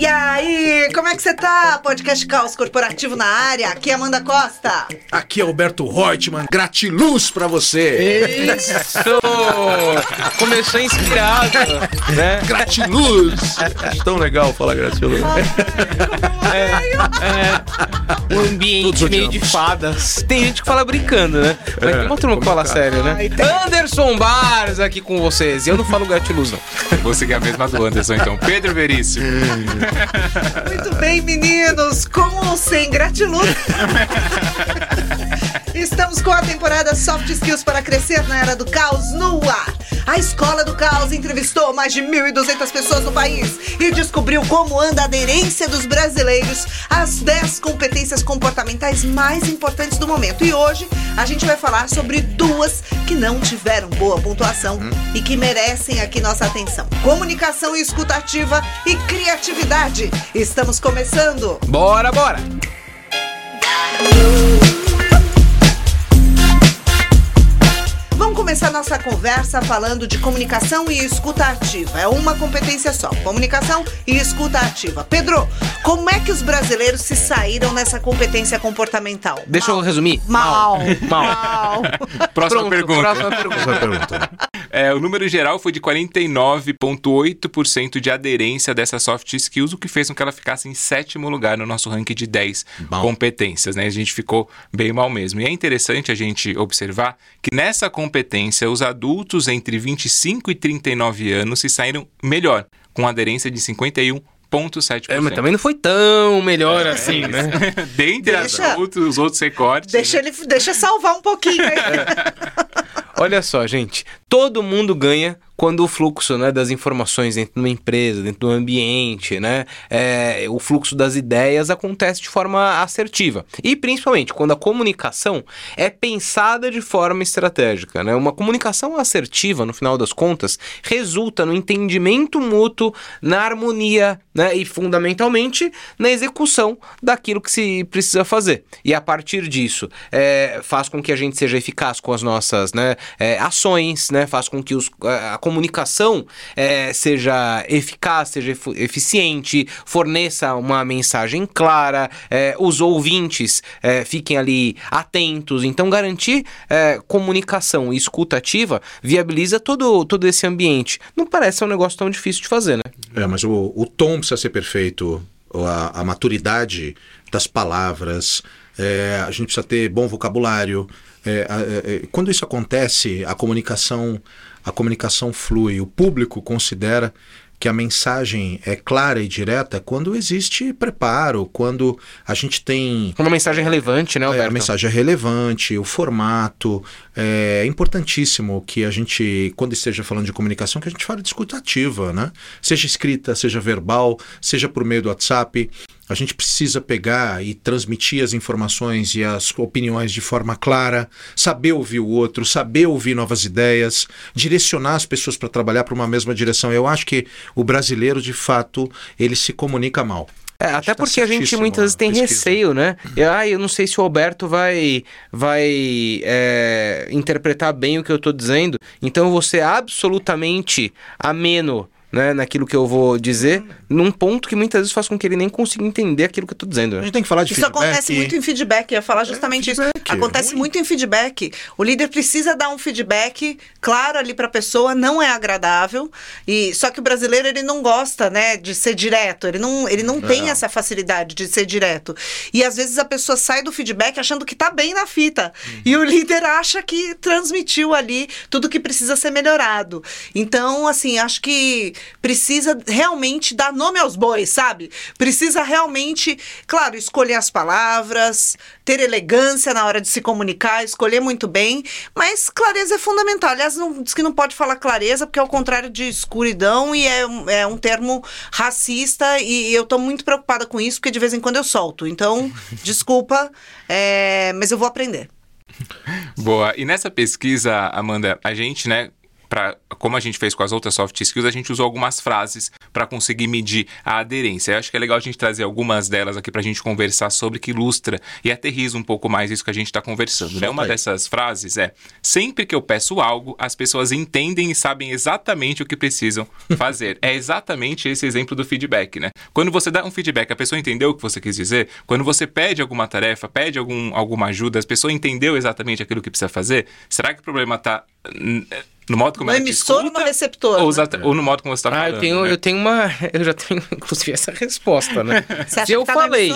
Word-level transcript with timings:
E 0.00 0.06
como 0.92 1.08
é 1.08 1.16
que 1.16 1.22
você 1.22 1.34
tá? 1.34 1.78
Podcast 1.82 2.26
Caos 2.26 2.56
Corporativo 2.56 3.14
na 3.16 3.26
área. 3.26 3.68
Aqui 3.68 3.90
é 3.90 3.94
Amanda 3.94 4.20
Costa. 4.20 4.86
Aqui 5.10 5.40
é 5.40 5.44
Alberto 5.44 5.88
Reutemann. 5.88 6.46
Gratiluz 6.50 7.30
pra 7.30 7.46
você. 7.46 8.54
Isso! 8.56 9.20
Começou 10.38 10.80
inspirado, 10.80 11.58
né? 12.14 12.40
Gratiluz. 12.46 13.56
Tão 14.04 14.16
legal 14.16 14.52
falar 14.52 14.74
gratiluz. 14.74 15.22
É, 16.52 18.34
um 18.34 18.40
ambiente 18.40 19.08
meio 19.08 19.28
de 19.28 19.38
fadas. 19.40 20.24
Tem 20.26 20.44
gente 20.46 20.62
que 20.62 20.66
fala 20.68 20.84
brincando, 20.84 21.40
né? 21.40 21.56
Mas 21.80 21.90
tem 21.94 22.06
uma 22.06 22.16
turma 22.16 22.38
que 22.38 22.44
fala 22.44 22.64
sério, 22.64 23.02
né? 23.04 23.16
Anderson 23.66 24.16
Bars 24.16 24.80
aqui 24.80 25.00
com 25.00 25.20
vocês. 25.20 25.66
E 25.66 25.70
eu 25.70 25.76
não 25.76 25.84
falo 25.84 26.06
gratiluz, 26.06 26.52
não. 26.52 26.58
Vou 27.02 27.14
seguir 27.14 27.34
a 27.34 27.40
mesma 27.40 27.68
do 27.68 27.84
Anderson, 27.84 28.14
então. 28.14 28.36
Pedro 28.36 28.74
Veríssimo. 28.74 29.26
Muito 30.80 30.96
bem, 30.96 31.20
meninos. 31.20 32.06
Com 32.06 32.48
ou 32.48 32.56
sem 32.56 32.90
gratiluz. 32.90 33.46
Estamos 35.80 36.20
com 36.20 36.30
a 36.30 36.42
temporada 36.42 36.94
Soft 36.94 37.30
Skills 37.30 37.64
para 37.64 37.80
Crescer 37.80 38.22
na 38.28 38.38
Era 38.38 38.54
do 38.54 38.66
Caos 38.66 39.12
no 39.12 39.40
ar. 39.48 39.74
A 40.06 40.18
Escola 40.18 40.62
do 40.62 40.76
Caos 40.76 41.10
entrevistou 41.10 41.72
mais 41.72 41.90
de 41.90 42.02
1.200 42.02 42.70
pessoas 42.70 43.02
no 43.02 43.10
país 43.10 43.58
e 43.80 43.90
descobriu 43.90 44.44
como 44.44 44.78
anda 44.78 45.00
a 45.00 45.04
aderência 45.06 45.66
dos 45.70 45.86
brasileiros 45.86 46.66
às 46.90 47.20
10 47.20 47.60
competências 47.60 48.22
comportamentais 48.22 49.04
mais 49.04 49.48
importantes 49.48 49.96
do 49.96 50.06
momento. 50.06 50.44
E 50.44 50.52
hoje 50.52 50.86
a 51.16 51.24
gente 51.24 51.46
vai 51.46 51.56
falar 51.56 51.88
sobre 51.88 52.20
duas 52.20 52.82
que 53.06 53.14
não 53.14 53.40
tiveram 53.40 53.88
boa 53.88 54.20
pontuação 54.20 54.78
e 55.14 55.22
que 55.22 55.34
merecem 55.34 56.02
aqui 56.02 56.20
nossa 56.20 56.44
atenção: 56.44 56.86
comunicação 57.02 57.74
escutativa 57.74 58.62
e 58.84 58.96
criatividade. 58.96 60.10
Estamos 60.34 60.78
começando. 60.78 61.58
Bora, 61.66 62.12
bora! 62.12 62.38
Começar 68.50 68.72
nossa 68.72 68.98
conversa 68.98 69.62
falando 69.62 70.08
de 70.08 70.18
comunicação 70.18 70.90
e 70.90 70.98
escuta 70.98 71.46
ativa. 71.46 72.00
É 72.00 72.08
uma 72.08 72.34
competência 72.34 72.92
só, 72.92 73.08
comunicação 73.22 73.84
e 74.04 74.16
escuta 74.16 74.58
ativa. 74.58 75.04
Pedro, 75.04 75.48
como 75.84 76.10
é 76.10 76.18
que 76.18 76.32
os 76.32 76.42
brasileiros 76.42 77.00
se 77.00 77.14
saíram 77.14 77.72
nessa 77.72 78.00
competência 78.00 78.58
comportamental? 78.58 79.40
Deixa 79.46 79.70
eu 79.70 79.78
resumir. 79.78 80.20
Mal. 80.26 80.80
Mal. 80.80 80.96
Mal. 81.08 81.82
Próxima 82.34 82.62
Pronto, 82.62 82.70
pergunta. 82.70 83.14
Próxima 83.14 83.30
pergunta. 83.30 83.78
Pergunta. 83.78 84.30
É, 84.72 84.94
o 84.94 85.00
número 85.00 85.26
geral 85.28 85.58
foi 85.58 85.72
de 85.72 85.80
49,8% 85.80 87.98
de 88.00 88.08
aderência 88.08 88.72
dessas 88.72 89.02
soft 89.02 89.32
skills, 89.32 89.72
o 89.72 89.78
que 89.78 89.88
fez 89.88 90.06
com 90.08 90.14
que 90.14 90.22
ela 90.22 90.30
ficasse 90.30 90.68
em 90.68 90.74
sétimo 90.74 91.28
lugar 91.28 91.58
no 91.58 91.66
nosso 91.66 91.90
ranking 91.90 92.14
de 92.14 92.24
10 92.26 92.64
Mal. 92.88 93.02
competências, 93.02 93.74
né? 93.74 93.86
A 93.86 93.90
gente 93.90 94.12
ficou 94.12 94.48
bem 94.72 94.92
mal 94.92 95.10
mesmo. 95.10 95.40
E 95.40 95.44
é 95.44 95.50
interessante 95.50 96.12
a 96.12 96.14
gente 96.14 96.56
observar 96.56 97.18
que 97.42 97.52
nessa 97.54 97.90
competência, 97.90 98.39
os 98.48 98.82
adultos 98.82 99.48
entre 99.48 99.78
25 99.78 100.50
e 100.50 100.54
39 100.54 101.32
anos 101.32 101.60
se 101.60 101.68
saíram 101.68 102.06
melhor, 102.22 102.66
com 102.94 103.06
aderência 103.06 103.50
de 103.50 103.60
51,7%. 103.60 105.04
É, 105.08 105.20
mas 105.20 105.34
também 105.34 105.52
não 105.52 105.58
foi 105.58 105.74
tão 105.74 106.40
melhor 106.42 106.86
assim, 106.86 107.20
né? 107.26 107.50
Dentre 107.96 108.32
Deixa- 108.36 108.76
outros, 108.76 109.06
os 109.06 109.18
outros 109.18 109.40
recortes. 109.40 109.92
Deixa 109.92 110.18
ele, 110.18 110.30
deixa 110.46 110.74
salvar 110.74 111.14
um 111.14 111.22
pouquinho 111.22 111.62
aí. 111.62 111.74
Olha 113.18 113.42
só, 113.42 113.66
gente. 113.66 114.04
Todo 114.28 114.62
mundo 114.62 114.94
ganha 114.94 115.36
quando 115.60 115.84
o 115.84 115.88
fluxo 115.88 116.38
né, 116.38 116.50
das 116.50 116.70
informações 116.70 117.34
dentro 117.34 117.52
de 117.52 117.60
uma 117.60 117.68
empresa, 117.68 118.22
dentro 118.22 118.40
do 118.40 118.48
ambiente, 118.48 119.38
né, 119.38 119.66
é, 119.90 120.46
o 120.48 120.58
fluxo 120.58 120.96
das 120.96 121.16
ideias 121.16 121.68
acontece 121.68 122.22
de 122.22 122.30
forma 122.30 122.80
assertiva. 122.80 123.44
E 123.62 123.76
principalmente 123.76 124.32
quando 124.32 124.52
a 124.52 124.56
comunicação 124.56 125.44
é 125.76 125.90
pensada 125.90 126.70
de 126.70 126.80
forma 126.80 127.22
estratégica. 127.22 128.02
Né? 128.02 128.14
Uma 128.14 128.32
comunicação 128.32 128.96
assertiva, 128.96 129.66
no 129.66 129.74
final 129.74 129.98
das 129.98 130.14
contas, 130.14 130.58
resulta 130.82 131.44
no 131.44 131.52
entendimento 131.52 132.40
mútuo, 132.40 132.94
na 133.20 133.42
harmonia 133.42 134.18
né, 134.34 134.54
e 134.54 134.64
fundamentalmente 134.64 135.70
na 135.98 136.08
execução 136.08 136.78
daquilo 137.02 137.38
que 137.38 137.50
se 137.50 137.84
precisa 137.84 138.24
fazer. 138.24 138.64
E 138.82 138.94
a 138.94 139.00
partir 139.02 139.46
disso, 139.46 139.90
é, 140.10 140.60
faz 140.62 140.88
com 140.88 141.02
que 141.02 141.12
a 141.12 141.16
gente 141.16 141.36
seja 141.36 141.58
eficaz 141.58 142.00
com 142.00 142.14
as 142.14 142.22
nossas 142.22 142.72
né, 142.72 142.96
é, 143.18 143.38
ações, 143.38 144.10
né, 144.10 144.26
faz 144.26 144.48
com 144.48 144.62
que 144.62 144.74
os, 144.74 144.90
a 145.02 145.36
comunicação 145.50 146.24
é, 146.54 146.92
seja 146.92 147.64
eficaz, 147.68 148.28
seja 148.28 148.56
eficiente, 148.76 149.66
forneça 149.84 150.54
uma 150.54 150.84
mensagem 150.84 151.44
clara, 151.44 152.08
é, 152.30 152.54
os 152.56 152.80
ouvintes 152.80 153.60
é, 153.82 154.04
fiquem 154.04 154.38
ali 154.38 154.76
atentos. 154.90 155.64
Então, 155.64 155.90
garantir 155.90 156.44
é, 156.68 157.00
comunicação 157.08 157.92
e 157.92 157.96
escuta 157.96 158.36
ativa 158.36 158.80
viabiliza 159.02 159.58
todo, 159.58 160.04
todo 160.04 160.24
esse 160.26 160.46
ambiente. 160.46 161.00
Não 161.16 161.26
parece 161.26 161.64
um 161.64 161.66
negócio 161.66 161.98
tão 161.98 162.08
difícil 162.08 162.42
de 162.42 162.48
fazer, 162.48 162.76
né? 162.76 162.84
É, 163.16 163.26
mas 163.26 163.42
o, 163.42 163.72
o 163.74 163.84
tom 163.86 164.18
precisa 164.18 164.36
ser 164.36 164.50
perfeito, 164.50 165.20
a, 165.52 166.00
a 166.00 166.04
maturidade 166.04 166.94
das 167.32 167.48
palavras, 167.48 168.40
é, 168.78 169.22
a 169.26 169.30
gente 169.32 169.46
precisa 169.46 169.66
ter 169.66 169.88
bom 169.88 170.06
vocabulário. 170.06 170.88
É, 171.26 171.30
é, 171.30 171.94
é, 171.94 172.06
quando 172.10 172.30
isso 172.30 172.44
acontece, 172.44 173.24
a 173.26 173.34
comunicação, 173.34 174.20
a 174.64 174.70
comunicação 174.70 175.32
flui. 175.32 175.80
O 175.80 175.86
público 175.86 176.40
considera 176.42 177.12
que 177.60 177.68
a 177.68 177.72
mensagem 177.74 178.58
é 178.64 178.74
clara 178.74 179.22
e 179.22 179.28
direta 179.28 179.78
quando 179.78 180.16
existe 180.16 180.72
preparo, 180.72 181.44
quando 181.44 181.98
a 182.26 182.32
gente 182.32 182.64
tem 182.64 183.14
Uma 183.18 183.28
mensagem 183.28 183.62
relevante, 183.62 184.18
né, 184.18 184.24
é, 184.24 184.28
Alberto? 184.28 184.48
a 184.48 184.50
mensagem 184.50 184.88
é 184.88 184.92
relevante, 184.92 185.76
o 185.76 185.84
formato. 185.84 186.82
É 187.14 187.66
importantíssimo 187.66 188.64
que 188.66 188.82
a 188.82 188.90
gente, 188.90 189.52
quando 189.56 189.74
esteja 189.74 190.02
falando 190.02 190.24
de 190.24 190.32
comunicação, 190.32 190.80
que 190.80 190.88
a 190.88 190.90
gente 190.90 191.04
fale 191.04 191.20
de 191.20 191.28
escuta 191.28 191.58
ativa, 191.58 192.14
né? 192.14 192.32
Seja 192.62 192.86
escrita, 192.86 193.34
seja 193.34 193.60
verbal, 193.60 194.18
seja 194.40 194.66
por 194.66 194.82
meio 194.82 195.02
do 195.02 195.10
WhatsApp. 195.10 195.70
A 196.10 196.14
gente 196.14 196.34
precisa 196.34 196.80
pegar 196.80 197.40
e 197.40 197.54
transmitir 197.54 198.24
as 198.24 198.32
informações 198.32 199.14
e 199.14 199.22
as 199.22 199.56
opiniões 199.56 200.10
de 200.10 200.20
forma 200.20 200.56
clara, 200.56 201.08
saber 201.36 201.72
ouvir 201.72 202.00
o 202.00 202.08
outro, 202.08 202.44
saber 202.44 202.86
ouvir 202.86 203.14
novas 203.14 203.44
ideias, 203.44 204.08
direcionar 204.34 204.96
as 204.96 205.06
pessoas 205.06 205.36
para 205.36 205.48
trabalhar 205.48 205.84
para 205.84 205.94
uma 205.94 206.08
mesma 206.08 206.34
direção. 206.34 206.72
Eu 206.72 206.88
acho 206.88 207.06
que 207.06 207.28
o 207.54 207.62
brasileiro, 207.62 208.20
de 208.20 208.32
fato, 208.32 208.90
ele 209.16 209.36
se 209.36 209.52
comunica 209.52 210.02
mal. 210.02 210.28
É, 210.58 210.66
até 210.72 210.94
tá 210.94 210.96
porque 210.96 211.20
a 211.20 211.26
gente 211.26 211.56
muitas 211.56 211.82
vezes 211.82 211.94
tem 211.94 212.10
pesquisa. 212.10 212.34
receio, 212.34 212.74
né? 212.74 212.96
E, 213.16 213.22
ah, 213.22 213.46
eu 213.46 213.58
não 213.58 213.68
sei 213.68 213.86
se 213.86 214.00
o 214.00 214.02
Alberto 214.02 214.48
vai, 214.48 215.04
vai 215.30 216.20
é, 216.24 217.06
interpretar 217.12 217.72
bem 217.72 218.00
o 218.00 218.04
que 218.04 218.10
eu 218.10 218.18
tô 218.18 218.32
dizendo, 218.32 218.78
então 219.00 219.26
eu 219.26 219.30
vou 219.30 219.40
ser 219.40 219.62
absolutamente 219.62 220.92
ameno 221.18 221.88
né, 222.12 222.34
naquilo 222.34 222.66
que 222.66 222.74
eu 222.74 222.86
vou 222.86 223.18
dizer, 223.18 223.62
num 223.88 224.10
ponto 224.10 224.48
que 224.48 224.56
muitas 224.56 224.80
vezes 224.80 224.92
faz 224.92 225.06
com 225.08 225.18
que 225.18 225.26
ele 225.26 225.36
nem 225.36 225.48
consiga 225.48 225.84
entender 225.84 226.24
aquilo 226.24 226.46
que 226.46 226.52
eu 226.54 226.58
tô 226.58 226.66
dizendo. 226.66 226.94
A 226.96 226.98
Né? 226.98 227.04
gente 227.04 227.12
tem 227.12 227.22
que 227.22 227.28
falar 227.28 227.44
de 227.44 227.52
Isso 227.52 227.60
feedback. 227.60 227.82
acontece 227.84 228.12
muito 228.12 228.36
em 228.36 228.42
feedback, 228.42 228.92
eu 228.92 228.96
ia 228.96 229.02
falar 229.02 229.24
justamente 229.24 229.70
isso. 229.70 229.80
feedback, 229.82 230.10
Acontece 230.10 230.54
muito 230.56 230.76
em 230.76 230.84
feedback. 230.84 231.52
O 231.78 231.84
líder 231.84 232.08
precisa 232.08 232.56
dar 232.56 232.68
um 232.70 232.78
feedback 232.78 233.58
claro 233.80 234.18
ali 234.18 234.34
para 234.34 234.46
a 234.46 234.50
pessoa, 234.50 234.94
não 234.94 235.22
é 235.22 235.28
agradável. 235.30 236.10
E 236.46 236.74
só 236.74 236.90
que 236.90 236.98
o 236.98 237.02
brasileiro 237.02 237.46
ele 237.46 237.62
não 237.62 237.80
gosta, 237.80 238.28
né, 238.28 238.56
de 238.56 238.74
ser 238.74 238.94
direto. 238.94 239.46
Ele 239.46 239.58
não, 239.58 239.88
ele 239.88 240.02
não 240.02 240.20
tem 240.20 240.50
essa 240.50 240.68
facilidade 240.68 241.34
de 241.34 241.46
ser 241.46 241.64
direto. 241.64 242.14
E 242.52 242.64
às 242.64 242.76
vezes 242.76 242.98
a 242.98 243.04
pessoa 243.04 243.36
sai 243.36 243.62
do 243.62 243.70
feedback 243.70 244.18
achando 244.18 244.44
que 244.44 244.54
tá 244.56 244.70
bem 244.70 244.92
na 244.94 245.06
fita. 245.06 245.52
E 245.84 245.96
o 245.96 246.02
líder 246.02 246.42
acha 246.44 246.82
que 246.82 247.14
transmitiu 247.14 247.94
ali 247.94 248.28
tudo 248.48 248.68
que 248.68 248.80
precisa 248.80 249.14
ser 249.14 249.30
melhorado. 249.30 250.02
Então, 250.34 250.86
assim, 250.88 251.18
acho 251.18 251.40
que 251.40 251.92
precisa 252.22 252.78
realmente 252.86 253.54
dar 253.54 253.72
nome 253.72 253.98
aos 253.98 254.16
bois, 254.16 254.50
sabe? 254.50 254.90
Precisa 255.18 255.62
realmente, 255.62 256.38
claro, 256.66 256.96
escolher 256.96 257.34
as 257.34 257.50
palavras, 257.50 258.56
ter 258.84 259.00
elegância 259.00 259.72
na 259.74 259.84
hora 259.86 260.00
de 260.00 260.08
se 260.08 260.20
comunicar, 260.20 260.84
escolher 260.84 261.20
muito 261.20 261.46
bem, 261.48 261.82
mas 262.14 262.48
clareza 262.50 262.94
é 262.94 262.98
fundamental. 262.98 263.50
Aliás, 263.50 263.76
não, 263.76 264.02
diz 264.02 264.14
que 264.14 264.22
não 264.22 264.32
pode 264.32 264.54
falar 264.56 264.76
clareza, 264.76 265.26
porque 265.26 265.38
é 265.38 265.42
o 265.42 265.48
contrário 265.48 265.90
de 265.90 266.08
escuridão 266.08 266.94
e 266.94 267.06
é, 267.06 267.26
um- 267.26 267.48
é 267.50 267.66
um 267.66 267.76
termo 267.76 268.24
racista 268.52 269.38
e 269.40 269.72
eu 269.74 269.84
tô 269.84 269.98
muito 269.98 270.24
preocupada 270.24 270.66
com 270.66 270.80
isso, 270.80 270.98
porque 271.00 271.10
de 271.10 271.18
vez 271.18 271.32
em 271.34 271.40
quando 271.40 271.56
eu 271.56 271.64
solto. 271.64 272.06
Então, 272.06 272.50
desculpa, 272.82 273.50
é, 273.88 274.52
mas 274.54 274.70
eu 274.70 274.78
vou 274.78 274.86
aprender. 274.88 275.28
Boa. 276.36 276.74
E 276.76 276.84
nessa 276.84 277.10
pesquisa, 277.10 277.88
Amanda, 277.92 278.38
a 278.44 278.54
gente, 278.54 278.88
né, 278.88 279.10
para 279.50 279.76
como 279.98 280.16
a 280.16 280.20
gente 280.20 280.38
fez 280.38 280.54
com 280.54 280.62
as 280.62 280.70
outras 280.70 280.94
soft 280.94 281.20
skills, 281.20 281.44
a 281.44 281.50
gente 281.50 281.70
usou 281.70 281.84
algumas 281.84 282.20
frases 282.20 282.70
para 282.92 283.06
conseguir 283.06 283.48
medir 283.48 283.86
a 284.04 284.18
aderência. 284.18 284.72
Eu 284.72 284.78
acho 284.78 284.90
que 284.90 284.96
é 284.96 285.00
legal 285.00 285.16
a 285.16 285.20
gente 285.20 285.36
trazer 285.36 285.64
algumas 285.64 286.08
delas 286.08 286.36
aqui 286.36 286.50
para 286.50 286.60
a 286.60 286.64
gente 286.64 286.80
conversar 286.82 287.28
sobre 287.30 287.58
que 287.58 287.72
ilustra 287.72 288.20
e 288.44 288.52
aterriza 288.52 288.96
um 288.96 289.02
pouco 289.02 289.28
mais 289.28 289.50
isso 289.50 289.64
que 289.64 289.70
a 289.70 289.74
gente 289.74 289.86
está 289.86 290.00
conversando. 290.00 290.58
Né? 290.60 290.70
Uma 290.70 290.86
dessas 290.86 291.26
frases 291.26 291.76
é: 291.76 291.92
sempre 292.22 292.64
que 292.64 292.74
eu 292.74 292.80
peço 292.80 293.20
algo, 293.20 293.56
as 293.58 293.74
pessoas 293.74 294.12
entendem 294.12 294.70
e 294.70 294.74
sabem 294.74 295.10
exatamente 295.10 295.82
o 295.82 295.86
que 295.86 295.96
precisam 295.96 296.46
fazer. 296.78 297.18
é 297.20 297.34
exatamente 297.34 298.08
esse 298.08 298.24
exemplo 298.24 298.54
do 298.54 298.64
feedback, 298.64 299.18
né? 299.18 299.30
Quando 299.52 299.72
você 299.72 299.90
dá 299.90 300.04
um 300.04 300.10
feedback, 300.10 300.52
a 300.52 300.56
pessoa 300.56 300.78
entendeu 300.78 301.10
o 301.10 301.14
que 301.14 301.22
você 301.22 301.40
quis 301.40 301.56
dizer. 301.56 301.88
Quando 302.06 302.22
você 302.22 302.46
pede 302.46 302.80
alguma 302.80 303.08
tarefa, 303.08 303.48
pede 303.48 303.78
algum, 303.78 304.14
alguma 304.14 304.46
ajuda, 304.46 304.78
a 304.78 304.82
pessoa 304.82 305.12
entendeu 305.12 305.56
exatamente 305.56 306.02
aquilo 306.02 306.22
que 306.22 306.30
precisa 306.30 306.48
fazer. 306.48 306.86
Será 307.08 307.34
que 307.34 307.40
o 307.40 307.42
problema 307.42 307.74
está 307.74 308.04
no 309.10 309.16
modo 309.16 309.38
como 309.38 309.50
No 309.50 309.56
ela 309.56 309.62
emissor 309.64 309.96
ou 309.96 310.02
no 310.02 310.08
escuta, 310.08 310.24
receptor, 310.26 310.80
Ou, 310.82 310.90
né? 310.92 311.24
ou 311.24 311.34
no 311.34 311.42
modo 311.42 311.62
como 311.62 311.76
você 311.76 311.80
está 311.80 311.90
Ah, 311.90 311.92
falando. 312.04 312.14
eu 312.14 312.20
tenho, 312.20 312.42
né? 312.44 312.50
eu 312.52 312.56
tenho 312.56 312.76
uma. 312.78 313.10
Eu 313.32 313.44
já 313.44 313.52
tenho, 313.54 313.82
inclusive, 313.92 314.32
essa 314.32 314.52
resposta, 314.52 315.22
né? 315.24 315.44
Você 315.68 315.80
acha 315.80 315.86
Se 315.86 315.92
eu 315.92 316.00
que 316.00 316.06
tá 316.06 316.14
no 316.14 316.20
falei 316.20 316.52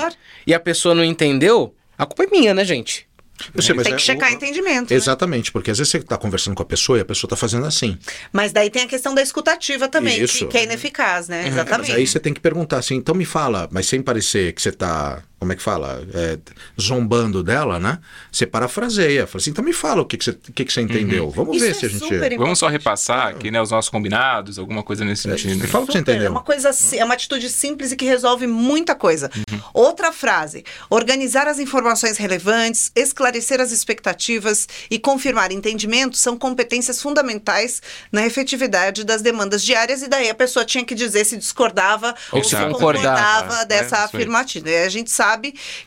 e 0.47 0.55
a 0.55 0.61
pessoa 0.61 0.95
não 0.95 1.05
entendeu, 1.05 1.75
a 1.99 2.07
culpa 2.07 2.25
é 2.25 2.27
minha, 2.29 2.55
né, 2.55 2.65
gente? 2.65 3.07
Eu 3.53 3.61
sei, 3.63 3.75
mas 3.75 3.85
Tem 3.85 3.95
é 3.95 3.97
que 3.97 4.03
checar 4.03 4.31
o- 4.31 4.35
entendimento. 4.35 4.91
né? 4.91 4.97
Exatamente, 4.97 5.51
porque 5.51 5.69
às 5.71 5.79
vezes 5.79 5.91
você 5.91 5.99
está 5.99 6.17
conversando 6.17 6.55
com 6.55 6.63
a 6.63 6.67
pessoa 6.67 6.99
e 6.99 7.01
a 7.01 7.05
pessoa 7.05 7.27
está 7.27 7.37
fazendo 7.37 7.67
assim. 7.67 7.99
Mas 8.33 8.53
daí 8.53 8.71
tem 8.71 8.83
a 8.85 8.87
questão 8.87 9.13
da 9.13 9.21
escutativa 9.23 9.89
também, 9.89 10.19
que, 10.19 10.23
Isso. 10.25 10.47
que 10.47 10.57
é 10.57 10.63
ineficaz, 10.63 11.27
né? 11.29 11.43
Mas 11.43 11.53
Exatamente. 11.53 11.93
aí 11.93 12.07
você 12.07 12.21
tem 12.21 12.33
que 12.33 12.41
perguntar 12.41 12.79
assim, 12.79 12.95
então 12.95 13.13
me 13.15 13.25
fala, 13.25 13.69
mas 13.73 13.87
sem 13.87 14.01
parecer 14.01 14.53
que 14.53 14.63
você 14.63 14.69
está, 14.69 15.21
como 15.39 15.53
é 15.53 15.57
que 15.57 15.63
fala, 15.63 16.07
É, 16.15 16.39
zombando 16.81 17.43
dela, 17.43 17.79
né? 17.79 17.99
Você 18.33 18.47
parafraseia, 18.47 19.27
fala 19.27 19.41
assim, 19.41 19.51
então 19.51 19.65
me 19.65 19.73
fala 19.73 20.03
o 20.03 20.07
que, 20.07 20.17
que, 20.17 20.25
você, 20.25 20.31
o 20.31 20.53
que, 20.53 20.65
que 20.65 20.73
você 20.73 20.81
entendeu. 20.81 21.31
Vamos 21.31 21.57
Isso 21.57 21.65
ver 21.65 21.71
é 21.71 21.75
se 21.75 21.87
a 21.87 21.89
gente... 21.89 22.01
super 22.01 22.39
Vamos 22.39 22.59
só 22.59 22.69
repassar 22.69 23.29
aqui, 23.29 23.51
né, 23.51 23.61
os 23.61 23.71
nossos 23.71 23.91
combinados, 23.91 24.59
alguma 24.59 24.83
coisa 24.83 25.05
nesse 25.05 25.23
sentido. 25.23 25.61
Me 25.61 25.67
fala 25.67 25.85
o 25.85 25.87
que 25.87 25.93
você 25.93 25.99
entendeu. 25.99 26.27
É 26.27 26.31
uma 26.31 26.43
coisa, 26.43 26.71
é 26.97 27.05
uma 27.05 27.15
atitude 27.15 27.51
simples 27.51 27.93
e 27.93 27.97
que 27.97 28.05
resolve 28.05 28.47
muita 28.47 28.95
coisa. 28.95 29.31
Uhum. 29.51 29.61
Outra 29.75 30.13
frase: 30.13 30.65
organizar 30.89 31.47
as 31.47 31.59
informações 31.59 32.17
relevantes, 32.17 32.91
esclarecer 32.95 33.61
as 33.61 33.71
expectativas 33.71 34.67
e 34.91 34.99
confirmar 34.99 35.53
entendimentos 35.53 36.21
são 36.21 36.39
competências 36.39 37.03
fundamentais 37.03 37.83
na 38.11 38.25
efetividade 38.27 39.05
das 39.05 39.21
demandas 39.21 39.63
diárias. 39.63 40.03
E 40.03 40.09
daí 40.09 40.31
a 40.31 40.35
pessoa 40.35 40.65
tinha 40.65 40.85
que 40.85 40.95
dizer 40.95 41.25
se 41.25 41.37
discordava 41.37 42.15
ou, 42.33 42.39
Ou 42.39 42.45
se 42.45 42.57
concordava, 42.57 42.73
concordava, 42.73 43.59
né? 43.59 43.65
dessa 43.67 43.99
afirmativa. 43.99 44.71
E 44.71 44.85
a 44.85 44.89
gente 44.89 45.11
sabe 45.11 45.34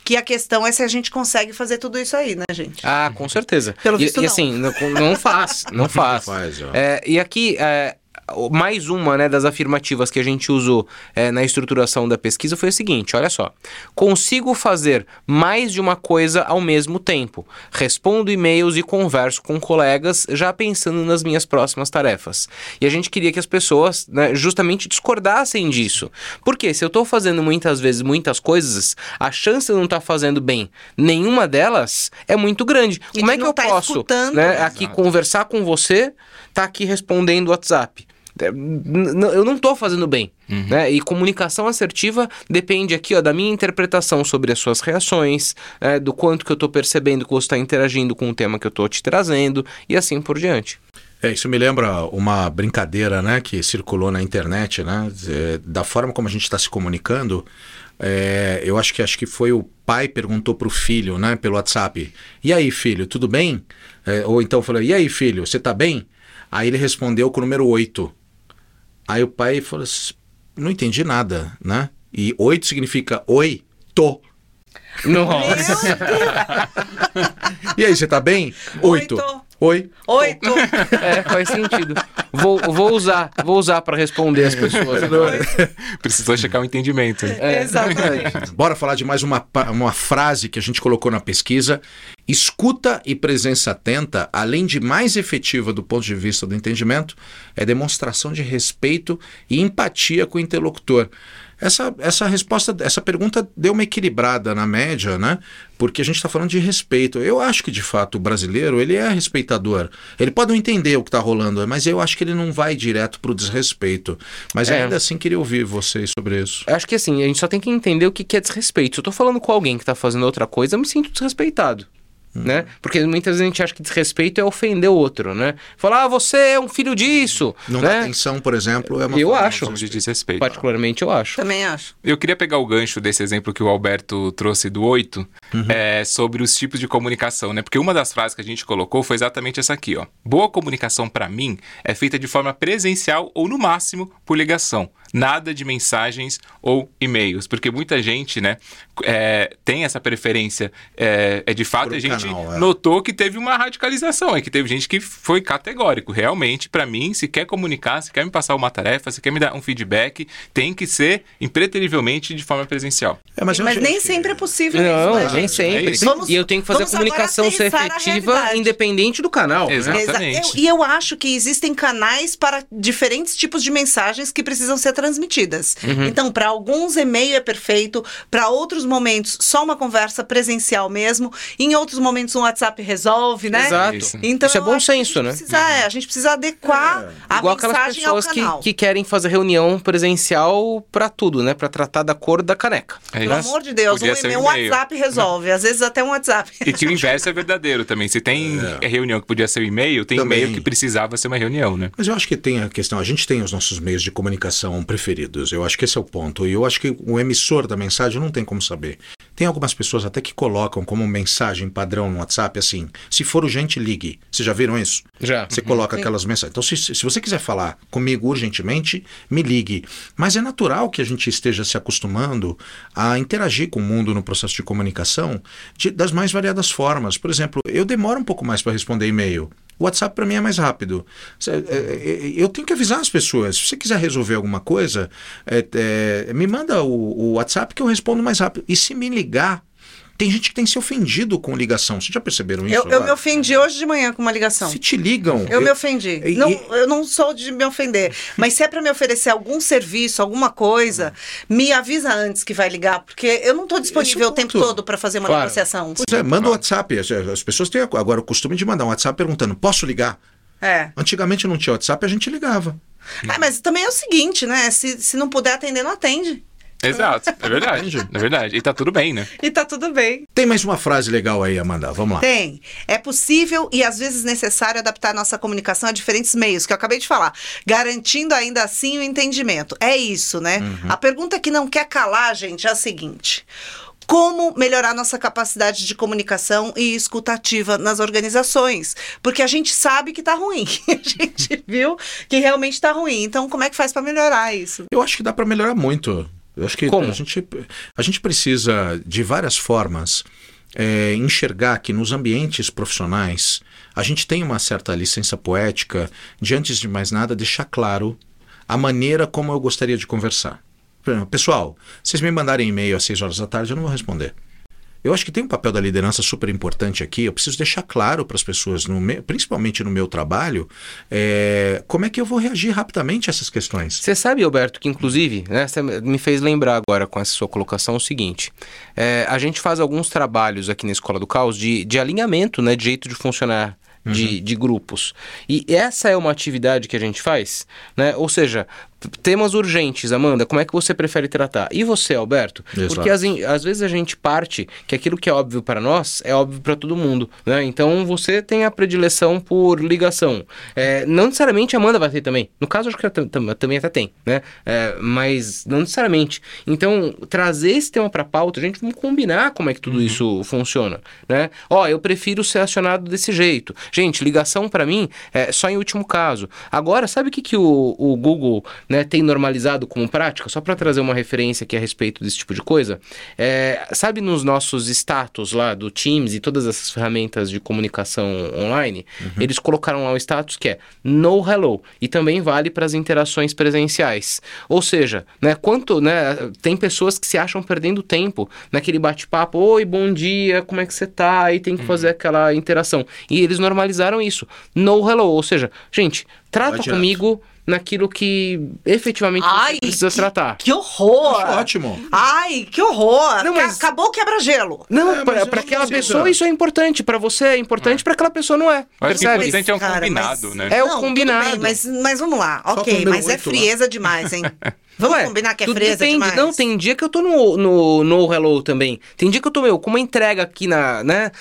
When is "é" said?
0.65-0.71, 6.73-7.01, 7.59-7.96, 11.15-11.31, 32.27-32.35, 33.31-33.37, 38.41-38.47, 51.21-51.31, 55.27-55.59, 57.99-58.61, 64.05-64.25, 81.01-81.23, 87.25-87.61, 97.55-97.65, 108.95-109.09, 114.69-114.83, 118.37-118.39, 124.39-124.43, 126.37-126.59, 129.01-129.07, 135.69-136.03, 141.83-141.95, 149.03-149.55, 150.97-151.43, 151.45-151.53, 152.27-152.57, 154.35-154.41, 163.35-163.43, 164.31-164.35, 165.93-165.97, 177.35-177.39, 184.57-184.61, 185.57-185.85, 193.13-193.19, 197.29-197.33, 205.97-206.01, 220.35-220.41, 230.35-230.41, 231.51-231.55, 231.55-232.33, 235.45-235.67, 236.29-236.33, 248.63-248.67, 254.23-254.27, 256.19-256.23, 260.61-260.89, 263.83-263.87, 267.29-267.49, 268.13-268.19, 272.87-272.97, 279.79-279.95, 282.67-282.71, 293.63-293.69, 300.75-301.13, 321.09-321.83, 322.05-322.09, 328.95-329.25, 336.07-336.15, 340.59-340.65, 345.29-345.33, 346.25-346.33, 350.75-351.05, 354.65-354.95, 359.69-359.73, 365.33-365.51, 373.37-373.87, 380.69-380.79, 390.81-390.85, 405.11-405.23, 406.45-406.47, 407.45-407.57, 408.71-408.77, 409.71-409.75, 410.71-410.83, 413.27-413.31, 415.63-415.67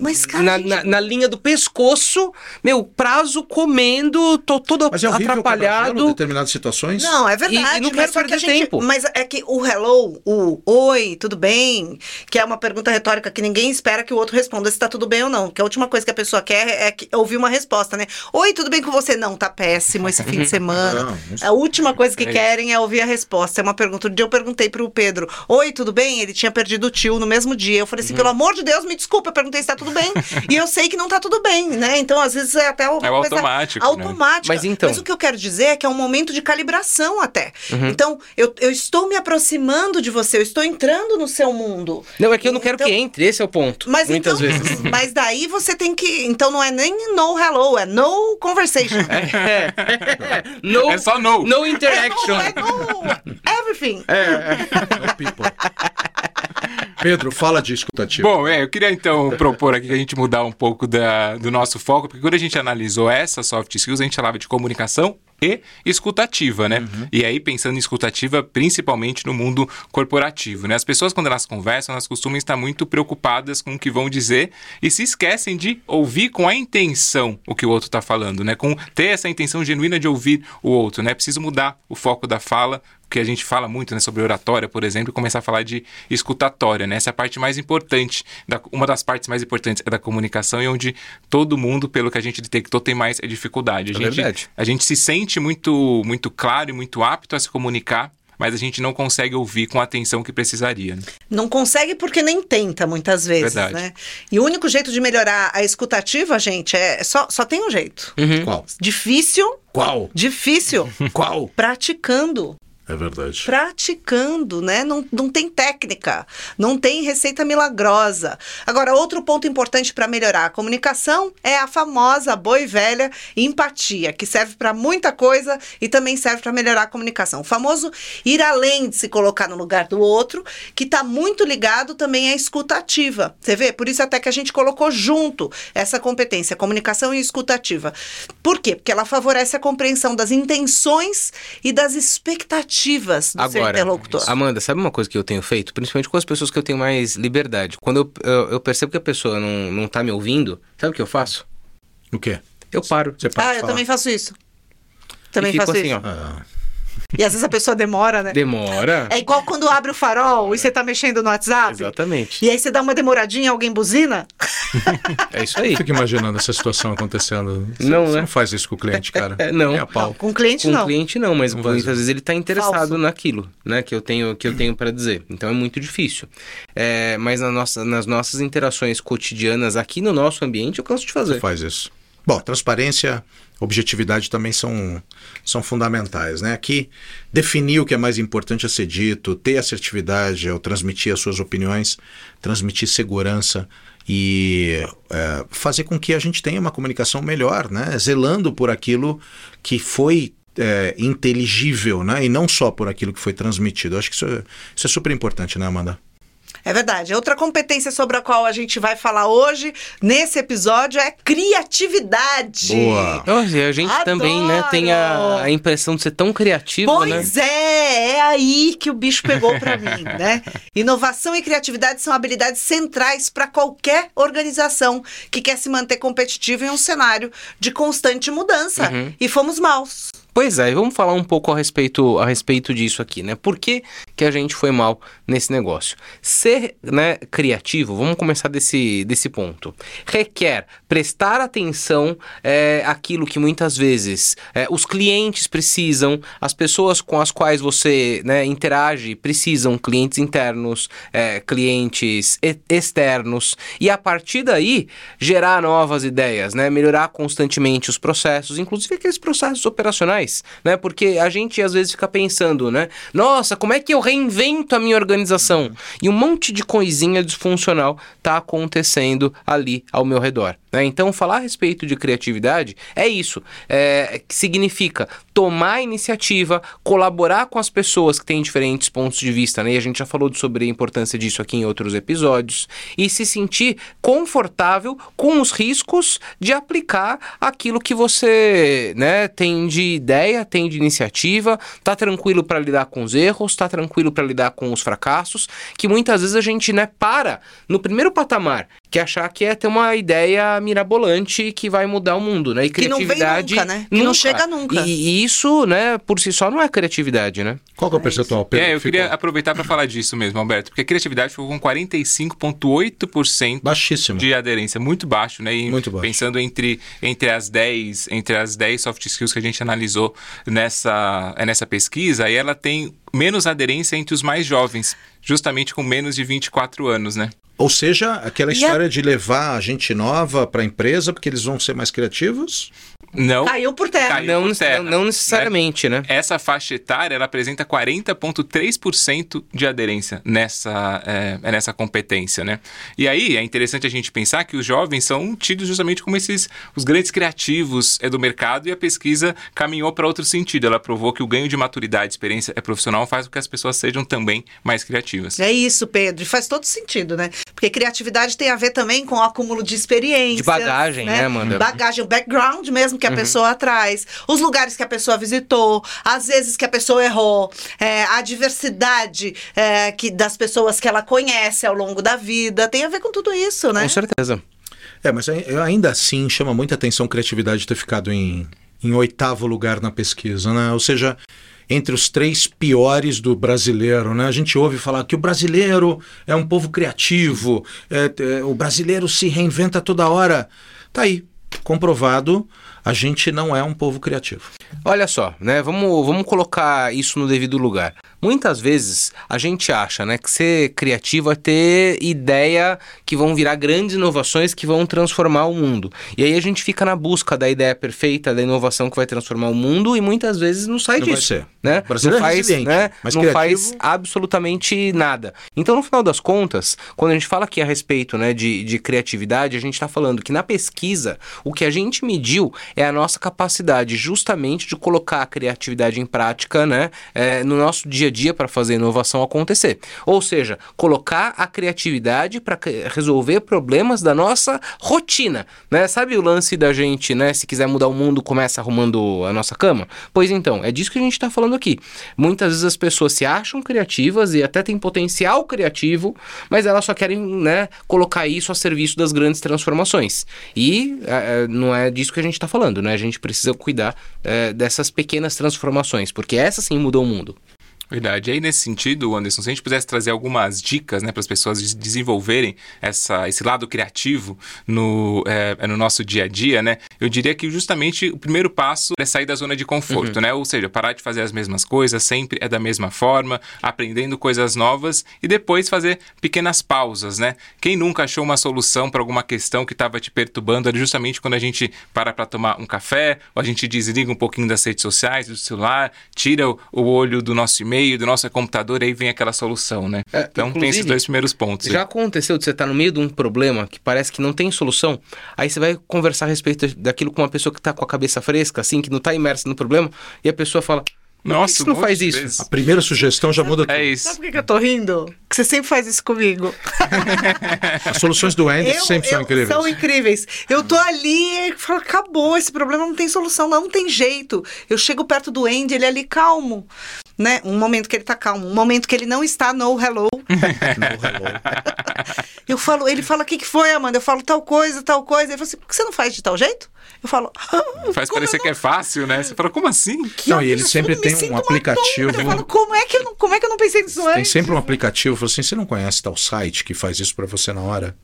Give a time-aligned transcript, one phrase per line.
[0.00, 5.02] Mas, cara, na, gente- na, na linha do pescoço, meu, prazo comendo, tô todo Mas
[5.02, 6.06] é gelo em atrapalhado.
[6.08, 7.02] determinadas situações.
[7.02, 7.74] Não, é verdade.
[7.74, 8.82] E- e não quero só que a perder gente- tempo.
[8.82, 11.98] Mas é que o hello, o oi, tudo bem,
[12.30, 15.06] que é uma pergunta retórica que ninguém espera que o outro responda se tá tudo
[15.06, 15.46] bem ou não.
[15.48, 18.06] Porque a última coisa que a pessoa quer é que- ouvir uma resposta, né?
[18.32, 19.16] Oi, tudo bem com você?
[19.16, 21.04] Não, tá péssimo esse fim de semana.
[21.04, 23.60] Não, isso- A última coisa que É querem é ouvir a resposta.
[23.60, 24.08] É uma pergunta.
[24.08, 26.20] Um dia eu perguntei pro Pedro: Oi, tudo bem?
[26.20, 27.78] Ele tinha perdido o tio no mesmo dia.
[27.80, 29.30] Eu falei assim: pelo amor de Deus, me desculpa.
[29.30, 30.12] Eu perguntei se tá tudo bem.
[30.48, 31.98] e eu sei que não tá tudo bem, né?
[31.98, 34.14] Então, às vezes, é até uma É o coisa automático, né?
[34.46, 37.20] Mas então- Mas o que eu quero dizer é que é um momento de calibração
[37.20, 37.52] até.
[37.90, 42.04] Então, eu, eu estou me aproximando de você, eu estou entrando no seu mundo.
[42.18, 43.90] Não, é que eu não quero Então- que entre, esse é o ponto.
[43.90, 44.80] Mas muitas então, vezes.
[44.90, 46.26] mas daí você tem que.
[46.26, 48.96] Então não é nem no hello, é no conversation.
[49.40, 50.42] É.
[50.62, 51.42] no, É só no.
[51.44, 52.34] no interaction.
[52.40, 52.89] É no
[53.46, 54.04] everything.
[54.08, 55.46] É o people.
[57.00, 58.28] Pedro, fala de escutativo.
[58.28, 61.50] Bom, é, eu queria então propor aqui que a gente mudar um pouco da, do
[61.50, 65.16] nosso foco, porque quando a gente analisou essa soft skills, a gente falava de comunicação
[65.42, 66.86] e escutativa, né?
[67.10, 70.74] E aí pensando em escutativa principalmente no mundo corporativo, né?
[70.74, 74.50] As pessoas quando elas conversam, elas costumam estar muito preocupadas com o que vão dizer
[74.82, 78.54] e se esquecem de ouvir com a intenção o que o outro está falando, né?
[78.54, 81.14] Com ter essa intenção genuína de ouvir o outro, né?
[81.14, 84.84] Preciso mudar o foco da fala que a gente fala muito né, sobre oratória, por
[84.84, 86.96] exemplo, e começar a falar de escutatória, né?
[86.96, 90.62] Essa é a parte mais importante, da, uma das partes mais importantes é da comunicação
[90.62, 90.94] e onde
[91.28, 93.92] todo mundo, pelo que a gente detectou, tem mais dificuldade.
[93.92, 94.48] A, É gente, verdade.
[94.56, 98.56] a gente se sente muito, muito claro e muito apto a se comunicar, mas a
[98.56, 100.96] gente não consegue ouvir com a atenção que precisaria.
[100.96, 101.02] né?
[101.28, 103.74] Não consegue porque nem tenta, muitas vezes, Verdade.
[103.74, 103.92] né?
[104.32, 108.14] E o único jeito de melhorar a escutativa, gente, é só, só tem um jeito.
[108.18, 108.44] Uhum.
[108.44, 108.64] Qual?
[108.80, 110.10] Difícil, Qual?
[110.14, 110.88] difícil.
[111.12, 111.48] Qual?
[111.48, 112.56] Praticando.
[112.90, 113.44] É verdade.
[113.46, 114.82] praticando, né?
[114.82, 116.26] Não, não tem técnica,
[116.58, 118.36] não tem receita milagrosa.
[118.66, 124.12] Agora, outro ponto importante para melhorar a comunicação é a famosa boa e velha empatia,
[124.12, 127.42] que serve para muita coisa e também serve para melhorar a comunicação.
[127.42, 127.92] O famoso
[128.24, 130.44] ir além de se colocar no lugar do outro,
[130.74, 133.36] que está muito ligado também à escuta ativa.
[133.40, 133.72] Você vê?
[133.72, 137.92] Por isso até que a gente colocou junto essa competência, comunicação e escuta ativa.
[138.42, 138.74] Por quê?
[138.74, 141.32] Porque ela favorece a compreensão das intenções
[141.62, 144.22] e das expectativas do seu Agora, interlocutor.
[144.28, 145.72] Amanda, sabe uma coisa que eu tenho feito?
[145.74, 147.76] Principalmente com as pessoas que eu tenho mais liberdade.
[147.80, 150.94] Quando eu, eu, eu percebo que a pessoa não, não tá me ouvindo, sabe o
[150.94, 151.46] que eu faço?
[152.12, 152.40] O quê?
[152.72, 153.14] Eu paro.
[153.18, 153.70] Você pode Ah, eu falar?
[153.72, 154.34] também faço isso.
[155.32, 155.96] Também e fico faço assim, isso.
[155.96, 156.00] ó.
[156.04, 156.42] Ah,
[157.18, 158.32] E às vezes a pessoa demora, né?
[158.32, 159.08] Demora.
[159.10, 161.72] É igual quando abre o farol e você tá mexendo no WhatsApp.
[161.72, 162.44] Exatamente.
[162.44, 164.26] E aí você dá uma demoradinha e alguém buzina.
[165.32, 165.72] É isso aí.
[165.72, 167.66] eu fico imaginando essa situação acontecendo.
[167.76, 168.20] Você, Não, você né?
[168.20, 169.34] não faz isso com o cliente, cara.
[169.40, 169.74] É, não.
[169.74, 170.14] É a pau.
[170.14, 170.86] Com o cliente, Com o não.
[170.86, 172.98] cliente não, mas Não muitas vezes ele está interessado Falso.
[172.98, 175.24] naquilo, né, que eu tenho que eu tenho para dizer.
[175.28, 176.28] Então é muito difícil.
[176.74, 181.12] É, mas na nossa, nas nossas interações cotidianas aqui no nosso ambiente eu canso de
[181.12, 181.34] fazer.
[181.34, 181.90] Você faz isso.
[182.26, 183.24] Bom, transparência,
[183.60, 185.02] objetividade também são,
[185.44, 186.54] são fundamentais, né?
[186.54, 186.88] Aqui,
[187.30, 191.38] definir o que é mais importante a ser dito, ter assertividade ao transmitir as suas
[191.38, 191.98] opiniões,
[192.40, 193.68] transmitir segurança
[194.08, 197.96] e é, fazer com que a gente tenha uma comunicação melhor, né?
[197.98, 199.20] Zelando por aquilo
[199.62, 202.24] que foi é, inteligível, né?
[202.24, 203.98] E não só por aquilo que foi transmitido.
[203.98, 204.42] Acho que isso é,
[204.74, 205.98] isso é super importante, né, Amanda?
[206.64, 207.14] É verdade.
[207.14, 212.74] Outra competência sobre a qual a gente vai falar hoje, nesse episódio, é criatividade.
[212.74, 213.24] Boa.
[213.50, 214.04] E a gente Adoro!
[214.04, 217.16] também, né, tem a, a impressão de ser tão criativo, né?
[217.16, 220.42] Pois é, é aí que o bicho pegou pra mim, né?
[220.74, 226.70] Inovação e criatividade são habilidades centrais para qualquer organização que quer se manter competitiva em
[226.70, 228.90] um cenário de constante mudança.
[228.90, 229.12] Uhum.
[229.20, 230.10] E fomos maus.
[230.32, 233.34] Pois é, e vamos falar um pouco a respeito, a respeito disso aqui, né?
[233.34, 233.82] Por que,
[234.20, 235.96] que a gente foi mal nesse negócio?
[236.20, 243.78] Ser né, criativo, vamos começar desse, desse ponto, requer prestar atenção é, àquilo que muitas
[243.78, 250.18] vezes é, os clientes precisam, as pessoas com as quais você né, interage precisam, clientes
[250.18, 254.86] internos, é, clientes externos, e a partir daí
[255.18, 256.68] gerar novas ideias, né?
[256.68, 260.76] Melhorar constantemente os processos, inclusive aqueles processos operacionais, né?
[260.76, 262.90] Porque a gente às vezes fica pensando, né?
[263.14, 265.70] Nossa, como é que eu reinvento a minha organização?
[266.02, 270.56] E um monte de coisinha disfuncional tá acontecendo ali ao meu redor.
[270.72, 270.84] Né?
[270.84, 273.42] Então, falar a respeito de criatividade é isso.
[273.68, 279.62] É, que significa tomar iniciativa, colaborar com as pessoas que têm diferentes pontos de vista,
[279.62, 279.72] né?
[279.72, 283.24] E a gente já falou sobre a importância disso aqui em outros episódios, e se
[283.24, 290.68] sentir confortável com os riscos de aplicar aquilo que você né, tem de ideia, tem
[290.68, 294.80] de iniciativa, tá tranquilo para lidar com os erros, tá tranquilo para lidar com os
[294.80, 299.44] fracassos, que muitas vezes a gente né, para no primeiro patamar, que é achar que
[299.44, 302.66] é ter uma ideia mirabolante que vai mudar o mundo, né?
[302.66, 303.86] E Que não vem criatividade nunca, né?
[303.88, 304.80] Que não chega nunca.
[304.80, 307.58] E, e isso, né, por si só não é criatividade, né?
[307.76, 308.44] Qual que é o percentual?
[308.44, 308.92] Pedro, é, eu ficou?
[308.92, 314.18] queria aproveitar para falar disso mesmo, Alberto, porque a criatividade ficou com 45,8% Baixíssimo.
[314.18, 315.54] de aderência, muito baixo, né?
[315.54, 316.02] E Muito baixo.
[316.02, 320.14] Pensando entre, entre as 10, entre as 10 soft skills que a gente analisou
[320.46, 325.82] nessa, é, nessa pesquisa, aí ela tem menos aderência entre os mais jovens, justamente com
[325.82, 327.30] menos de 24 anos, né?
[327.60, 331.28] Ou seja, aquela E a- história de levar a gente nova para a empresa porque
[331.28, 332.72] eles vão ser mais criativos?
[333.12, 333.44] Não.
[333.44, 334.08] Caiu por terra.
[334.08, 336.02] Caiu Não, por terra, não necessariamente, né?
[336.08, 342.60] Essa faixa etária ela apresenta 40,3% de aderência nessa, é, é nessa competência, né?
[342.96, 346.48] E aí é interessante a gente pensar que os jovens são tidos justamente como esses
[346.74, 350.66] os grandes criativos é, do mercado e a pesquisa caminhou para outro sentido.
[350.66, 353.76] Ela provou que o ganho de maturidade, experiência é profissional faz com que as pessoas
[353.76, 355.38] sejam também mais criativas.
[355.40, 356.22] É isso, Pedro.
[356.22, 357.30] E faz todo sentido, né?
[357.54, 360.36] Porque criatividade tem a ver também com o acúmulo de experiência.
[360.36, 361.58] De bagagem, né, Amanda?
[361.58, 366.26] Bagagem, o background mesmo que a pessoa traz, os lugares que a pessoa visitou, às
[366.28, 371.66] vezes que a pessoa errou, é, a diversidade é, que, das pessoas que ela conhece
[371.66, 372.68] ao longo da vida.
[372.68, 373.82] Tem a ver com tudo isso, né?
[373.82, 374.42] Com certeza.
[375.02, 378.46] É, mas ai- ainda assim chama muita atenção a criatividade ter ficado em,
[378.82, 380.72] em oitavo lugar na pesquisa, né?
[380.72, 381.16] Ou seja,
[381.70, 384.26] entre os três piores do brasileiro, né?
[384.26, 389.08] A gente ouve falar que o brasileiro é um povo criativo, é, é, o brasileiro
[389.08, 390.48] se reinventa toda hora.
[390.92, 391.24] Tá aí,
[391.62, 392.48] comprovado,
[392.84, 394.42] a gente não é um povo criativo.
[394.84, 395.62] Olha só, né?
[395.62, 397.94] Vamos, vamos colocar isso no devido lugar.
[398.22, 403.54] Muitas vezes a gente acha, né, que ser criativo é ter ideia que vão virar
[403.54, 405.90] grandes inovações que vão transformar o mundo.
[406.16, 409.48] E aí a gente fica na busca da ideia perfeita, da inovação que vai transformar
[409.48, 411.46] o mundo e muitas vezes não sai Não vai disso, ser.
[411.62, 411.82] né?
[411.88, 412.90] Não é faz, né?
[413.02, 415.32] mas não criativo- faz absolutamente nada.
[415.56, 418.78] Então, no final das contas, quando a gente fala aqui a respeito né, de, de
[418.78, 422.92] criatividade, a gente está falando que na pesquisa, o que a gente mediu é a
[422.92, 428.12] nossa capacidade justamente de colocar a criatividade em prática né, é, no nosso dia a
[428.12, 429.78] dia para fazer a inovação acontecer.
[430.04, 432.58] Ou seja, colocar a criatividade para
[432.94, 435.46] resolver problemas da nossa rotina.
[435.70, 435.88] Né?
[435.88, 437.32] Sabe o lance da gente, né?
[437.32, 439.88] Se quiser mudar o mundo, começa arrumando a nossa cama?
[440.12, 441.78] Pois então, é disso que a gente está falando aqui.
[442.16, 446.14] Muitas vezes as pessoas se acham criativas e até têm potencial criativo,
[446.48, 450.26] mas elas só querem né, colocar isso a serviço das grandes transformações.
[450.54, 452.92] E é, é, não é disso que a gente está falando, né?
[452.92, 457.36] A gente precisa cuidar é, dessas pequenas transformações, porque essas sim mudam o mundo.
[457.90, 458.30] Verdade.
[458.30, 461.26] E aí, nesse sentido, Anderson, se a gente pudesse trazer algumas dicas né, para as
[461.26, 466.78] pessoas des- desenvolverem essa, esse lado criativo no, é, no nosso dia a dia, né?
[467.00, 470.32] Eu diria que justamente o primeiro passo é sair da zona de conforto, né?
[470.32, 474.54] Ou seja, parar de fazer as mesmas coisas, sempre é da mesma forma, aprendendo coisas
[474.54, 477.34] novas e depois fazer pequenas pausas, né?
[477.60, 481.34] Quem nunca achou uma solução para alguma questão que estava te perturbando era justamente quando
[481.34, 484.82] a gente para para tomar um café, ou a gente desliga um pouquinho das redes
[484.82, 489.08] sociais, do celular, tira o, o olho do nosso e-mail, do nosso computador, aí vem
[489.08, 490.02] aquela solução, né?
[490.12, 491.66] É, então tem esses dois primeiros pontos.
[491.66, 491.72] aí.
[491.72, 494.50] Já aconteceu de você estar no meio de um problema que parece que não tem
[494.50, 495.00] solução,
[495.36, 498.20] aí você vai conversar a respeito daquilo com uma pessoa que está com a cabeça
[498.20, 499.90] fresca, assim, que não está imersa no problema,
[500.24, 500.86] e a pessoa fala: "Por
[501.22, 502.18] que Nossa, você um não faz isso?
[502.20, 502.40] vezes.
[502.40, 503.72] A primeira sugestão já muda tudo.
[503.72, 504.04] É isso.
[504.04, 505.14] Sabe por que eu tô rindo?
[505.28, 506.52] Que você sempre faz isso comigo.
[507.84, 509.48] As soluções do Andy Eu- sempre são eu- incríveis.
[509.48, 510.26] São incríveis.
[510.48, 514.42] Eu tô ali e falo, acabou, esse problema não tem solução, não tem jeito.
[514.68, 516.66] Eu chego perto do Andy, ele é ali calmo.
[517.20, 517.42] Né?
[517.44, 520.08] Um momento que ele tá calmo, um momento que ele não está no hello.
[522.48, 523.98] Eu falo, ele fala, o que, que foi, Amanda?
[523.98, 525.32] Eu falo tal coisa, tal coisa.
[525.32, 526.70] Ele fala assim, por que você não faz de tal jeito?
[527.02, 529.22] Eu falo, ah, Faz parecer eu que é fácil, né?
[529.22, 530.08] Você fala, como assim?
[530.08, 532.18] que Não, e ele sempre tem um aplicativo-.
[532.18, 534.14] Eu falo, como é que eu não, como é que eu não pensei nisso Tem
[534.14, 534.32] antes?
[534.32, 537.52] sempre um aplicativo, fala assim, você não conhece tal site que faz isso pra você
[537.52, 537.96] na hora?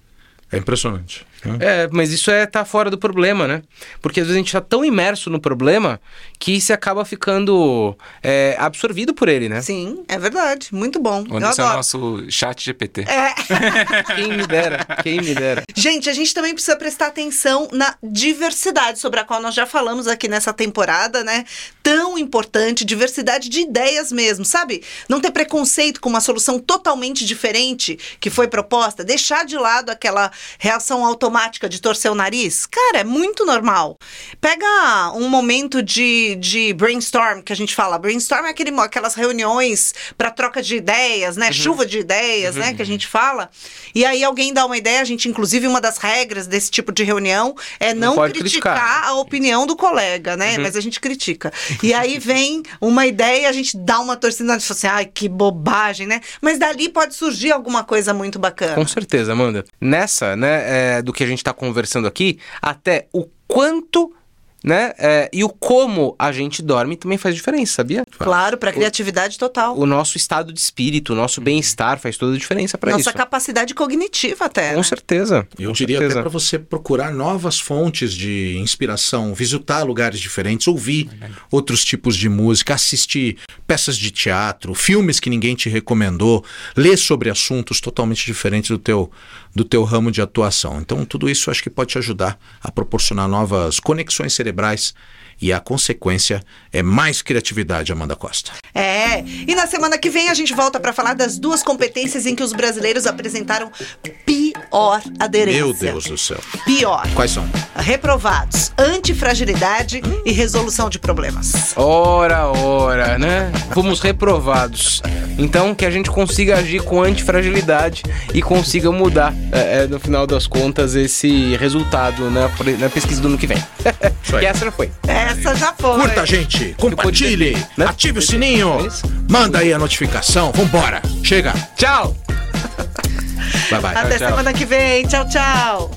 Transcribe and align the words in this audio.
É 0.51 0.59
impressionante. 0.59 1.27
né? 1.45 1.59
É, 1.61 1.89
mas 1.91 2.13
isso 2.13 2.31
é 2.31 2.47
tá 2.47 2.65
fora 2.65 2.89
do 2.89 2.97
problema, 2.97 3.49
né? 3.49 3.63
Porque 4.01 4.21
às 4.21 4.27
vezes 4.27 4.37
a 4.37 4.39
gente 4.39 4.53
tá 4.53 4.61
tão 4.61 4.85
imerso 4.85 5.29
no 5.29 5.41
problema 5.41 6.01
que 6.39 6.61
se 6.61 6.73
acaba 6.73 7.05
ficando 7.05 7.97
é, 8.23 8.57
absorvido 8.59 9.13
por 9.13 9.29
ele, 9.29 9.49
né? 9.49 9.61
Sim, 9.61 10.05
é 10.07 10.19
verdade. 10.19 10.69
Muito 10.73 11.01
bom. 11.01 11.25
O 11.29 11.33
eu 11.33 11.37
Anderson 11.39 11.63
é 11.63 11.65
o 11.65 11.73
nosso 11.75 12.31
chat 12.31 12.65
GPT. 12.65 13.03
É. 13.03 13.35
Quem 14.15 14.37
me 14.37 14.47
dera, 14.47 14.85
quem 15.03 15.21
me 15.21 15.35
dera. 15.35 15.63
Gente, 15.75 16.09
a 16.09 16.13
gente 16.13 16.33
também 16.33 16.53
precisa 16.53 16.77
prestar 16.77 17.09
atenção 17.09 17.69
na 17.73 17.97
diversidade, 18.03 18.99
sobre 18.99 19.21
a 19.21 19.25
qual 19.25 19.41
nós 19.41 19.55
já 19.55 19.67
falamos 19.67 20.07
aqui 20.07 20.29
nessa 20.29 20.53
temporada, 20.53 21.25
né? 21.25 21.45
Tão 21.83 22.17
importante, 22.19 22.85
diversidade 22.85 23.49
de 23.49 23.61
ideias 23.61 24.13
mesmo, 24.13 24.45
sabe? 24.45 24.83
Não 25.09 25.21
ter 25.21 25.31
preconceito 25.31 26.01
com 26.01 26.09
uma 26.09 26.21
solução 26.21 26.59
totalmente 26.59 27.25
diferente 27.25 27.99
que 28.21 28.31
foi 28.31 28.49
proposta, 28.49 29.05
deixar 29.05 29.45
de 29.45 29.57
lado 29.57 29.91
aquela 29.91 30.31
reação 30.59 31.05
automática 31.05 31.69
de 31.69 31.81
torcer 31.81 32.11
o 32.11 32.15
nariz. 32.15 32.67
Cara, 32.67 32.99
é 32.99 33.05
muito 33.05 33.45
normal. 33.45 33.99
Pega 34.41 35.13
um 35.15 35.29
momento 35.29 35.83
de, 35.83 36.37
de 36.37 36.73
brainstorm, 36.73 37.43
que 37.43 37.53
a 37.53 37.57
gente 37.57 37.75
fala. 37.75 37.99
Brainstorm 37.99 38.47
é 38.47 38.51
aquele, 38.51 38.79
aquelas 38.81 39.15
reuniões 39.15 39.95
para 40.17 40.31
troca 40.31 40.63
de 40.63 40.77
ideias, 40.77 41.37
né? 41.37 41.53
Chuva 41.53 41.85
de 41.85 41.99
ideias, 41.99 42.57
né? 42.57 42.75
Que 42.75 42.83
a 42.83 42.87
gente 42.87 43.07
fala. 43.07 43.51
E 43.95 44.05
aí 44.05 44.25
alguém 44.25 44.53
dá 44.53 44.65
uma 44.65 44.77
ideia, 44.77 45.01
a 45.01 45.05
gente, 45.05 45.29
inclusive, 45.29 45.67
uma 45.67 45.81
das 45.81 45.99
regras 45.99 46.47
desse 46.47 46.71
tipo 46.71 46.93
de 46.93 47.05
reunião 47.05 47.55
é 47.79 47.95
Não 47.95 48.07
não, 48.15 48.31
criticar, 48.31 48.75
criticar. 48.75 49.05
a 49.09 49.15
opinião 49.15 49.67
do 49.67 49.77
colega, 49.77 50.37
né? 50.37 50.59
Mas 50.59 50.77
a 50.77 50.81
gente 50.81 51.01
critica. 51.01 51.53
E 51.83 51.93
aí 51.93 52.19
vem 52.19 52.63
uma 52.81 53.07
ideia, 53.07 53.49
a 53.49 53.53
gente 53.53 53.77
dá 53.77 54.01
uma 54.01 54.17
torcida 54.17 54.45
e 54.57 54.61
fala 54.61 54.61
assim, 54.61 54.87
ai, 54.87 55.07
que 55.07 55.29
bobagem, 55.29 56.07
né? 56.07 56.21
Mas 56.41 56.59
dali 56.59 56.89
pode 56.89 57.15
surgir 57.15 57.53
alguma 57.53 57.85
coisa 57.85 58.15
muito 58.15 58.39
bacana. 58.39 58.75
Com 58.75 58.87
certeza, 58.87 59.33
Amanda. 59.33 59.65
Nessa, 59.81 60.26
né, 60.35 60.97
é, 60.97 61.03
do 61.03 61.13
que 61.13 61.23
a 61.23 61.27
gente 61.27 61.45
tá 61.45 61.53
conversando 61.53 62.09
aqui, 62.09 62.39
até 62.61 63.07
o 63.13 63.29
quanto, 63.47 64.13
né, 64.67 64.93
é, 64.99 65.31
e 65.33 65.45
o 65.45 65.49
como 65.49 66.17
a 66.19 66.33
gente 66.33 66.61
dorme 66.61 66.97
também 66.97 67.17
faz 67.17 67.37
diferença, 67.37 67.75
sabia? 67.75 68.05
Claro, 68.19 68.59
para 68.59 68.73
criatividade 68.73 69.39
total. 69.39 69.79
O 69.79 69.87
nosso 69.87 70.17
estado 70.17 70.53
de 70.53 70.59
espírito, 70.59 71.13
o 71.13 71.17
nosso 71.17 71.41
bem-estar 71.41 72.01
faz 72.01 72.17
toda 72.17 72.35
a 72.35 72.39
diferença 72.39 72.77
para 72.77 72.91
Nossa 72.91 73.11
isso. 73.11 73.17
capacidade 73.17 73.73
cognitiva 73.75 74.47
até. 74.47 74.71
Com 74.71 74.79
né? 74.79 74.83
certeza. 74.83 75.47
Eu 75.57 75.71
com 75.71 75.75
diria 75.75 75.99
certeza. 75.99 76.15
até 76.19 76.23
para 76.23 76.31
você 76.31 76.59
procurar 76.59 77.13
novas 77.13 77.61
fontes 77.61 78.13
de 78.13 78.59
inspiração, 78.59 79.33
visitar 79.33 79.85
lugares 79.85 80.19
diferentes, 80.19 80.67
ouvir 80.67 81.09
outros 81.49 81.85
tipos 81.85 82.17
de 82.17 82.29
música, 82.29 82.75
assistir 82.75 83.37
peças 83.69 83.97
de 83.97 84.11
teatro, 84.11 84.75
filmes 84.75 85.21
que 85.21 85.31
ninguém 85.31 85.55
te 85.55 85.69
recomendou, 85.69 86.45
ler 86.77 86.97
sobre 86.97 87.31
assuntos 87.31 87.81
totalmente 87.81 88.27
diferentes 88.27 88.71
do 88.71 88.79
teu, 88.79 89.13
do 89.55 89.63
teu 89.63 89.85
ramo 89.85 90.11
de 90.11 90.21
atuação. 90.21 90.81
Então, 90.81 91.05
tudo 91.05 91.31
isso 91.31 91.53
acho 91.53 91.63
que 91.63 91.71
pode 91.71 91.93
te 91.93 91.99
ajudar 91.99 92.37
a 92.61 92.73
proporcionar 92.73 93.29
novas 93.29 93.79
conexões 93.79 94.33
cerebrais 94.33 94.56
Petrobras 94.57 94.95
e 95.41 95.53
a 95.53 95.61
consequência 95.61 96.43
é 96.73 96.83
mais 96.83 97.23
criatividade, 97.23 97.93
Amanda 97.93 98.17
Costa. 98.17 98.53
É. 98.75 99.21
E 99.21 99.55
na 99.55 99.67
semana 99.67 99.99
que 99.99 100.11
vem 100.11 100.29
a 100.29 100.35
gente 100.35 100.55
volta 100.55 100.81
para 100.81 100.93
falar 100.93 101.15
das 101.15 101.39
duas 101.39 101.63
competências 101.63 102.27
em 102.27 102.35
que 102.35 102.43
os 102.43 102.53
brasileiros 102.53 103.07
apresentaram 103.07 103.71
pior 104.25 105.03
aderência. 105.19 105.65
Meu 105.65 105.73
Deus 105.73 106.05
do 106.05 106.19
céu. 106.19 106.39
Pior. 106.65 107.07
Quais 107.15 107.31
são? 107.31 107.49
Reprovados. 107.77 108.73
Antifragilidade 108.79 110.03
e 110.25 110.33
resolução 110.33 110.89
de 110.89 110.99
problemas. 110.99 111.73
Ora, 111.77 112.47
ora, 112.49 113.19
né? 113.19 113.53
Fomos 113.73 114.01
reprovados. 114.01 115.03
Então, 115.39 115.75
que 115.75 115.85
a 115.85 115.91
gente 115.91 116.11
consiga 116.11 116.57
agir 116.57 116.83
com 116.83 117.03
antifragilidade 117.03 118.03
e 118.33 118.41
consiga 118.41 118.91
mudar, 118.91 119.35
é, 119.53 119.83
é, 119.83 119.87
no 119.87 120.01
final 120.01 120.27
das 120.27 120.47
contas, 120.47 120.95
esse 120.95 121.55
resultado 121.57 122.31
na, 122.31 122.49
na 122.79 122.89
pesquisa 122.89 123.21
do 123.21 123.29
ano 123.29 123.39
que 123.39 123.47
vem. 123.47 123.63
Que 124.27 124.45
essa 124.45 124.65
já 124.65 124.73
foi. 124.73 124.91
Essa 125.27 125.55
já 125.57 125.73
foi. 125.73 125.99
Curta 126.01 126.23
a 126.23 126.27
gente, 126.27 126.75
compartilhe, 126.79 127.57
né? 127.77 127.87
ative 127.87 128.19
o 128.19 128.23
sininho, 128.23 128.81
É 128.81 128.87
isso. 128.87 129.03
manda 129.29 129.59
aí 129.59 129.73
a 129.73 129.79
notificação, 129.79 130.53
vambora, 130.53 131.03
chega, 131.23 131.53
Tchau! 131.77 132.17
bye 133.71 133.81
bye. 133.81 133.97
Até 133.97 134.19
tchau. 134.19 134.29
semana 134.31 134.53
que 134.53 134.65
vem. 134.65 135.07
Tchau, 135.07 135.27
tchau. 135.29 135.91